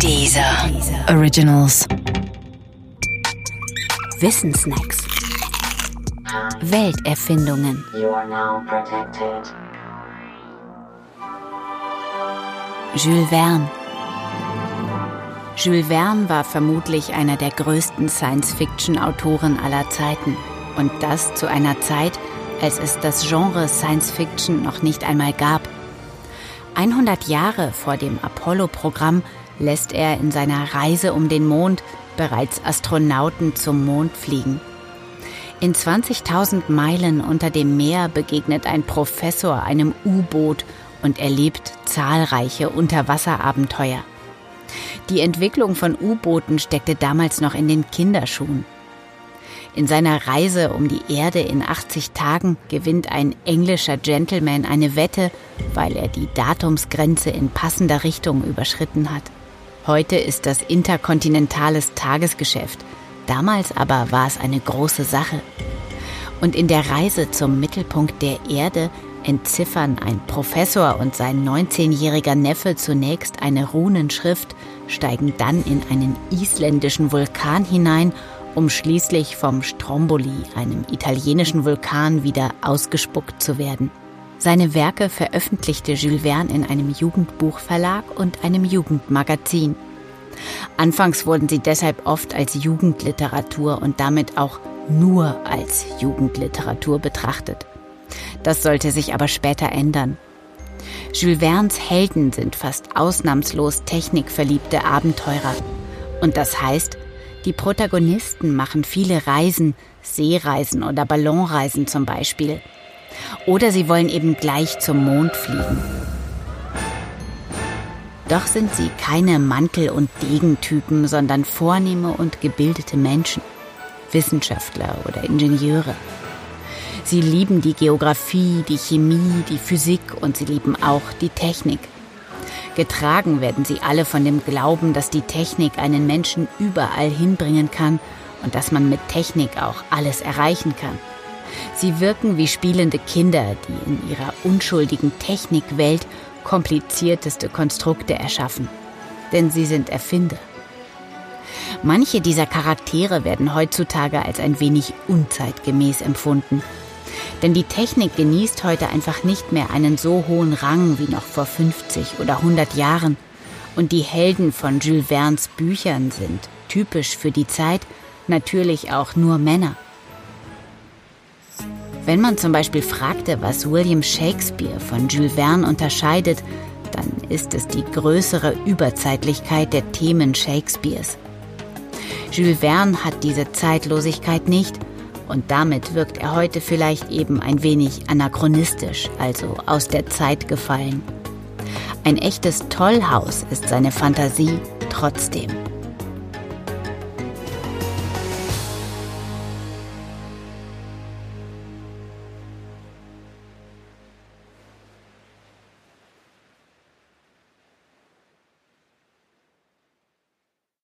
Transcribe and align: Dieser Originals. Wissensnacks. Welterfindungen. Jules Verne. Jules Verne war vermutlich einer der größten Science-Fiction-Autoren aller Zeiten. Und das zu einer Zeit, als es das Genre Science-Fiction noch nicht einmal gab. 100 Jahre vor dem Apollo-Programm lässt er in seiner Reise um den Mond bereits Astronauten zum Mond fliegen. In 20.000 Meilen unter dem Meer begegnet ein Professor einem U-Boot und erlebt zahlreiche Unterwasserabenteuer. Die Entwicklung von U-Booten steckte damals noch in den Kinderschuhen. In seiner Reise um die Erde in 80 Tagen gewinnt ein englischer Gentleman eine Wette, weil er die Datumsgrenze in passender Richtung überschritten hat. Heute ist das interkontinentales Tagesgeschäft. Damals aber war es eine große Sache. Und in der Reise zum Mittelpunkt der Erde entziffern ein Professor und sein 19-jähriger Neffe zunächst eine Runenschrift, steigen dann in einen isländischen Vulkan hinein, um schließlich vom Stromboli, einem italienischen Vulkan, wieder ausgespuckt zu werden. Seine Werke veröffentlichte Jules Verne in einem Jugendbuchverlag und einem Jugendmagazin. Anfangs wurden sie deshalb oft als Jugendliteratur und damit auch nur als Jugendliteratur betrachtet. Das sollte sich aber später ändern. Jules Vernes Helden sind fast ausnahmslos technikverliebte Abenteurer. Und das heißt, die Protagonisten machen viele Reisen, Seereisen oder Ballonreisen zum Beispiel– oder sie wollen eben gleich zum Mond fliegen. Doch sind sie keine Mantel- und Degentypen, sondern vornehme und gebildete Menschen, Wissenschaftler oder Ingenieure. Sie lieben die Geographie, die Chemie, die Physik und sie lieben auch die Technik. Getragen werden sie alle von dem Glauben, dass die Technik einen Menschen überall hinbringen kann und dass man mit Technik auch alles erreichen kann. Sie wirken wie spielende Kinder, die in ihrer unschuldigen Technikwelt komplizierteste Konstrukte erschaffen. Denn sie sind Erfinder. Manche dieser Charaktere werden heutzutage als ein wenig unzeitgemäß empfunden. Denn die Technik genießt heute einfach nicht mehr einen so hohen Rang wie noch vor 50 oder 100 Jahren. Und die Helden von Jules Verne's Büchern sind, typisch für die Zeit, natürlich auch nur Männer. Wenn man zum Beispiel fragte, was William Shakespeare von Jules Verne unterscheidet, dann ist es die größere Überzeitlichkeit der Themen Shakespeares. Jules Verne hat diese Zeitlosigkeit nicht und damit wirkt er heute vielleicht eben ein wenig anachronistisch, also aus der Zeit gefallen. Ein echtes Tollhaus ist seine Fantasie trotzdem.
Dieser 0.00 0.70
Originals. 1.08 1.86
Wissensnacks. 4.20 5.04
Welterfindungen. 6.60 7.84
Jules 12.94 13.28
Verne. 13.28 13.70
Jules 15.56 15.86
Verne 15.86 16.28
war 16.28 16.44
vermutlich 16.44 17.14
einer 17.14 17.36
der 17.36 17.50
größten 17.50 18.08
Science-Fiction-Autoren 18.08 19.58
aller 19.60 19.88
Zeiten. 19.90 20.36
Und 20.76 20.90
das 21.00 21.34
zu 21.34 21.48
einer 21.48 21.80
Zeit, 21.80 22.18
als 22.60 22.78
es 22.78 22.98
das 23.00 23.28
Genre 23.28 23.68
Science-Fiction 23.68 24.62
noch 24.62 24.82
nicht 24.82 25.04
einmal 25.04 25.32
gab. 25.32 25.68
100 26.74 27.28
Jahre 27.28 27.72
vor 27.72 27.96
dem 27.96 28.18
Apollo-Programm 28.20 29.22
lässt 29.58 29.92
er 29.92 30.18
in 30.18 30.30
seiner 30.30 30.74
Reise 30.74 31.12
um 31.12 31.28
den 31.28 31.46
Mond 31.46 31.82
bereits 32.16 32.60
Astronauten 32.64 33.56
zum 33.56 33.84
Mond 33.84 34.16
fliegen. 34.16 34.60
In 35.60 35.74
20.000 35.74 36.64
Meilen 36.68 37.20
unter 37.20 37.50
dem 37.50 37.76
Meer 37.76 38.08
begegnet 38.08 38.66
ein 38.66 38.82
Professor 38.82 39.62
einem 39.62 39.94
U-Boot 40.04 40.64
und 41.02 41.18
erlebt 41.18 41.72
zahlreiche 41.84 42.70
Unterwasserabenteuer. 42.70 44.04
Die 45.10 45.20
Entwicklung 45.20 45.74
von 45.74 45.96
U-Booten 46.00 46.58
steckte 46.58 46.94
damals 46.94 47.40
noch 47.40 47.54
in 47.54 47.68
den 47.68 47.84
Kinderschuhen. 47.90 48.64
In 49.76 49.86
seiner 49.86 50.26
Reise 50.26 50.72
um 50.72 50.88
die 50.88 51.00
Erde 51.08 51.40
in 51.40 51.62
80 51.62 52.12
Tagen 52.12 52.56
gewinnt 52.68 53.10
ein 53.10 53.34
englischer 53.44 53.96
Gentleman 53.96 54.64
eine 54.64 54.94
Wette, 54.94 55.30
weil 55.72 55.96
er 55.96 56.08
die 56.08 56.28
Datumsgrenze 56.32 57.30
in 57.30 57.48
passender 57.48 58.04
Richtung 58.04 58.44
überschritten 58.44 59.12
hat. 59.12 59.24
Heute 59.86 60.16
ist 60.16 60.46
das 60.46 60.62
interkontinentales 60.62 61.92
Tagesgeschäft. 61.94 62.78
Damals 63.26 63.76
aber 63.76 64.10
war 64.10 64.26
es 64.26 64.40
eine 64.40 64.58
große 64.58 65.04
Sache. 65.04 65.42
Und 66.40 66.56
in 66.56 66.68
der 66.68 66.88
Reise 66.88 67.30
zum 67.30 67.60
Mittelpunkt 67.60 68.22
der 68.22 68.38
Erde 68.48 68.88
entziffern 69.24 69.98
ein 69.98 70.20
Professor 70.26 70.98
und 70.98 71.14
sein 71.14 71.46
19-jähriger 71.46 72.34
Neffe 72.34 72.76
zunächst 72.76 73.42
eine 73.42 73.68
Runenschrift, 73.68 74.56
steigen 74.86 75.34
dann 75.36 75.62
in 75.64 75.82
einen 75.90 76.16
isländischen 76.30 77.12
Vulkan 77.12 77.66
hinein, 77.66 78.14
um 78.54 78.70
schließlich 78.70 79.36
vom 79.36 79.62
Stromboli, 79.62 80.44
einem 80.56 80.86
italienischen 80.90 81.66
Vulkan, 81.66 82.22
wieder 82.22 82.54
ausgespuckt 82.62 83.42
zu 83.42 83.58
werden. 83.58 83.90
Seine 84.38 84.74
Werke 84.74 85.08
veröffentlichte 85.08 85.92
Jules 85.92 86.22
Verne 86.22 86.52
in 86.52 86.64
einem 86.64 86.90
Jugendbuchverlag 86.90 88.18
und 88.18 88.44
einem 88.44 88.64
Jugendmagazin. 88.64 89.74
Anfangs 90.76 91.26
wurden 91.26 91.48
sie 91.48 91.60
deshalb 91.60 92.06
oft 92.06 92.34
als 92.34 92.62
Jugendliteratur 92.62 93.80
und 93.80 94.00
damit 94.00 94.36
auch 94.36 94.60
nur 94.88 95.40
als 95.46 95.86
Jugendliteratur 96.00 96.98
betrachtet. 96.98 97.66
Das 98.42 98.62
sollte 98.62 98.90
sich 98.90 99.14
aber 99.14 99.28
später 99.28 99.72
ändern. 99.72 100.18
Jules 101.14 101.38
Vernes 101.38 101.78
Helden 101.78 102.32
sind 102.32 102.56
fast 102.56 102.96
ausnahmslos 102.96 103.84
technikverliebte 103.84 104.84
Abenteurer. 104.84 105.54
Und 106.20 106.36
das 106.36 106.60
heißt, 106.60 106.98
die 107.44 107.52
Protagonisten 107.52 108.54
machen 108.54 108.84
viele 108.84 109.26
Reisen, 109.26 109.74
Seereisen 110.02 110.82
oder 110.82 111.06
Ballonreisen 111.06 111.86
zum 111.86 112.04
Beispiel– 112.04 112.60
oder 113.46 113.72
sie 113.72 113.88
wollen 113.88 114.08
eben 114.08 114.36
gleich 114.36 114.78
zum 114.78 115.04
Mond 115.04 115.34
fliegen. 115.36 115.78
Doch 118.28 118.46
sind 118.46 118.74
sie 118.74 118.90
keine 118.98 119.38
Mantel- 119.38 119.90
und 119.90 120.08
Degentypen, 120.22 121.06
sondern 121.06 121.44
vornehme 121.44 122.12
und 122.12 122.40
gebildete 122.40 122.96
Menschen, 122.96 123.42
Wissenschaftler 124.12 124.96
oder 125.06 125.24
Ingenieure. 125.24 125.94
Sie 127.04 127.20
lieben 127.20 127.60
die 127.60 127.74
Geographie, 127.74 128.64
die 128.66 128.78
Chemie, 128.78 129.44
die 129.50 129.58
Physik 129.58 130.00
und 130.22 130.38
sie 130.38 130.46
lieben 130.46 130.74
auch 130.82 131.02
die 131.20 131.28
Technik. 131.28 131.80
Getragen 132.76 133.42
werden 133.42 133.66
sie 133.66 133.80
alle 133.86 134.06
von 134.06 134.24
dem 134.24 134.42
Glauben, 134.42 134.94
dass 134.94 135.10
die 135.10 135.20
Technik 135.20 135.78
einen 135.78 136.06
Menschen 136.06 136.48
überall 136.58 137.10
hinbringen 137.10 137.70
kann 137.70 138.00
und 138.42 138.54
dass 138.54 138.72
man 138.72 138.88
mit 138.88 139.06
Technik 139.08 139.62
auch 139.62 139.84
alles 139.90 140.22
erreichen 140.22 140.74
kann. 140.80 140.98
Sie 141.74 142.00
wirken 142.00 142.36
wie 142.36 142.48
spielende 142.48 142.98
Kinder, 142.98 143.56
die 143.68 143.90
in 143.90 144.10
ihrer 144.10 144.32
unschuldigen 144.44 145.12
Technikwelt 145.18 146.06
komplizierteste 146.44 147.48
Konstrukte 147.48 148.14
erschaffen. 148.14 148.68
Denn 149.32 149.50
sie 149.50 149.66
sind 149.66 149.88
Erfinder. 149.88 150.38
Manche 151.82 152.20
dieser 152.20 152.46
Charaktere 152.46 153.24
werden 153.24 153.54
heutzutage 153.54 154.24
als 154.24 154.40
ein 154.40 154.60
wenig 154.60 154.94
unzeitgemäß 155.08 156.00
empfunden. 156.00 156.62
Denn 157.42 157.54
die 157.54 157.64
Technik 157.64 158.16
genießt 158.16 158.64
heute 158.64 158.88
einfach 158.88 159.24
nicht 159.24 159.52
mehr 159.52 159.70
einen 159.70 159.98
so 159.98 160.24
hohen 160.28 160.54
Rang 160.54 160.98
wie 160.98 161.12
noch 161.12 161.22
vor 161.22 161.46
50 161.46 162.20
oder 162.20 162.38
100 162.38 162.74
Jahren. 162.74 163.16
Und 163.76 163.92
die 163.92 164.00
Helden 164.00 164.52
von 164.52 164.80
Jules 164.80 165.08
Verne's 165.08 165.48
Büchern 165.48 166.10
sind, 166.10 166.48
typisch 166.68 167.16
für 167.16 167.32
die 167.32 167.46
Zeit, 167.46 167.82
natürlich 168.28 168.92
auch 168.92 169.16
nur 169.16 169.38
Männer. 169.38 169.76
Wenn 172.06 172.20
man 172.20 172.36
zum 172.36 172.52
Beispiel 172.52 172.82
fragte, 172.82 173.40
was 173.40 173.70
William 173.70 174.02
Shakespeare 174.02 174.78
von 174.78 175.08
Jules 175.08 175.32
Verne 175.32 175.66
unterscheidet, 175.66 176.42
dann 176.92 177.10
ist 177.30 177.54
es 177.54 177.66
die 177.66 177.82
größere 177.82 178.54
Überzeitlichkeit 178.66 179.72
der 179.72 179.90
Themen 179.92 180.34
Shakespeares. 180.34 181.16
Jules 182.30 182.58
Verne 182.58 183.02
hat 183.04 183.24
diese 183.24 183.50
Zeitlosigkeit 183.52 184.48
nicht 184.48 184.78
und 185.28 185.50
damit 185.50 185.94
wirkt 185.94 186.18
er 186.18 186.34
heute 186.34 186.60
vielleicht 186.60 187.10
eben 187.10 187.40
ein 187.40 187.62
wenig 187.62 188.10
anachronistisch, 188.10 189.08
also 189.18 189.56
aus 189.64 189.88
der 189.88 190.06
Zeit 190.06 190.46
gefallen. 190.46 191.02
Ein 192.04 192.18
echtes 192.18 192.68
Tollhaus 192.68 193.46
ist 193.50 193.70
seine 193.70 193.90
Fantasie 193.90 194.58
trotzdem. 194.90 195.48